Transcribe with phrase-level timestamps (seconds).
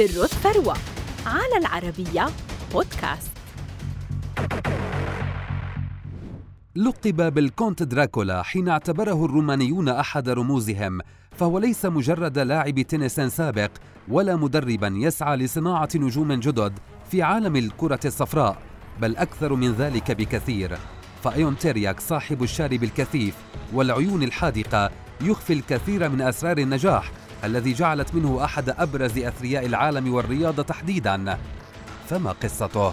[0.00, 0.76] سر الثروة
[1.26, 2.26] على العربية
[2.72, 3.30] بودكاست.
[6.76, 11.00] لقب بالكونت دراكولا حين اعتبره الرومانيون أحد رموزهم
[11.30, 13.70] فهو ليس مجرد لاعب تنس سابق
[14.08, 16.72] ولا مدربا يسعى لصناعة نجوم جدد
[17.10, 18.58] في عالم الكرة الصفراء
[19.00, 20.78] بل أكثر من ذلك بكثير.
[21.22, 23.34] فأيون تيرياك صاحب الشارب الكثيف
[23.72, 24.90] والعيون الحادقة
[25.20, 27.12] يخفي الكثير من أسرار النجاح
[27.44, 31.38] الذي جعلت منه أحد أبرز أثرياء العالم والرياضة تحديداً.
[32.08, 32.92] فما قصته؟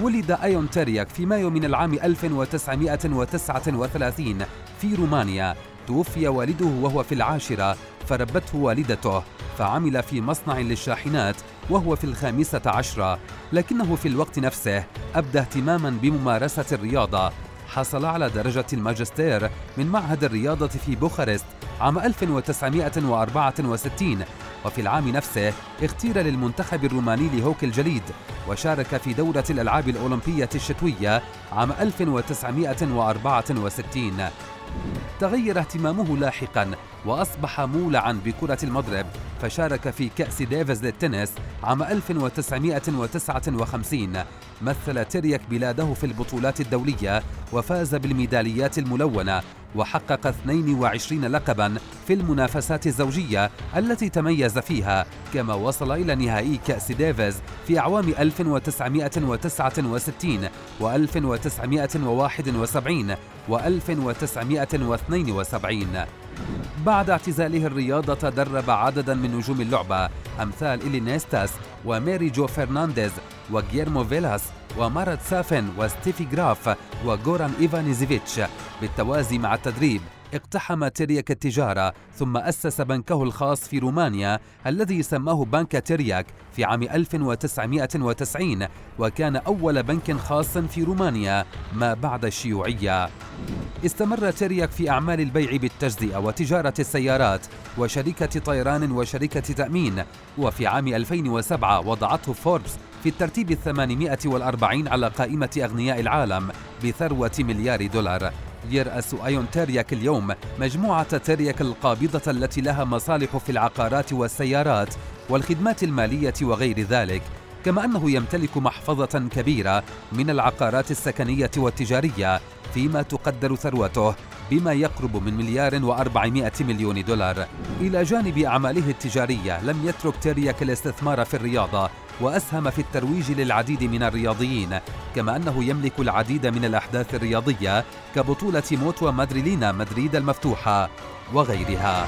[0.00, 4.44] ولد أيون تيرياك في مايو من العام 1939
[4.80, 5.54] في رومانيا.
[5.86, 7.76] توفي والده وهو في العاشرة
[8.06, 9.22] فربته والدته.
[9.58, 11.36] فعمل في مصنع للشاحنات
[11.70, 13.18] وهو في الخامسة عشرة.
[13.52, 14.84] لكنه في الوقت نفسه
[15.14, 17.32] أبدى اهتماما بممارسة الرياضة.
[17.68, 21.44] حصل على درجة الماجستير من معهد الرياضة في بوخارست
[21.80, 24.24] عام 1964
[24.64, 28.02] وفي العام نفسه اختير للمنتخب الروماني لهوكي الجليد
[28.48, 31.22] وشارك في دورة الألعاب الأولمبية الشتوية
[31.52, 34.28] عام 1964
[35.20, 36.70] تغير اهتمامه لاحقا
[37.06, 39.06] وأصبح مولعا بكرة المضرب
[39.42, 44.12] فشارك في كأس ديفيز للتنس عام 1959
[44.62, 47.22] مثل تيرياك بلاده في البطولات الدولية
[47.52, 49.42] وفاز بالميداليات الملونة
[49.74, 51.74] وحقق 22 لقبا
[52.06, 57.36] في المنافسات الزوجية التي تميز فيها كما وصل إلى نهائي كأس ديفيز
[57.66, 60.48] في أعوام 1969
[60.80, 63.14] و 1971
[63.48, 66.04] و 1972
[66.86, 70.08] بعد اعتزاله الرياضة درب عددا من نجوم اللعبة
[70.42, 71.50] أمثال إيلي ناستاس
[71.84, 73.12] وميري جو فرنانديز
[73.50, 74.42] وغييرمو فيلاس
[74.78, 78.40] ومارات سافين وستيفي جراف وغوران إيفانيزيفيتش
[78.80, 80.00] بالتوازي مع التدريب.
[80.34, 86.82] اقتحم تيرياك التجارة ثم أسس بنكه الخاص في رومانيا الذي سماه بنك تيرياك في عام
[86.82, 88.66] 1990
[88.98, 93.08] وكان أول بنك خاص في رومانيا ما بعد الشيوعية.
[93.86, 97.46] استمر تيرياك في أعمال البيع بالتجزئة وتجارة السيارات
[97.78, 100.04] وشركة طيران وشركة تأمين
[100.38, 106.50] وفي عام 2007 وضعته فوربس في الترتيب الثمانمائة والأربعين على قائمة أغنياء العالم
[106.84, 108.32] بثروة مليار دولار.
[108.72, 110.34] يرأس أيون تيرياك اليوم.
[110.58, 114.94] مجموعة تيرياك القابضة التي لها مصالح في العقارات والسيارات
[115.28, 117.22] والخدمات المالية وغير ذلك.
[117.64, 119.82] كما أنه يمتلك محفظة كبيرة
[120.12, 122.40] من العقارات السكنية والتجارية
[122.74, 124.14] فيما تقدر ثروته.
[124.50, 127.46] بما يقرب من مليار وأربعمائة مليون دولار.
[127.80, 131.90] إلى جانب أعماله التجارية لم يترك تيرياك الاستثمار في الرياضة
[132.20, 134.78] وأسهم في الترويج للعديد من الرياضيين
[135.14, 137.84] كما أنه يملك العديد من الأحداث الرياضية
[138.14, 140.90] كبطولة موتوا مادريلينا مدريد المفتوحة
[141.34, 142.06] وغيرها.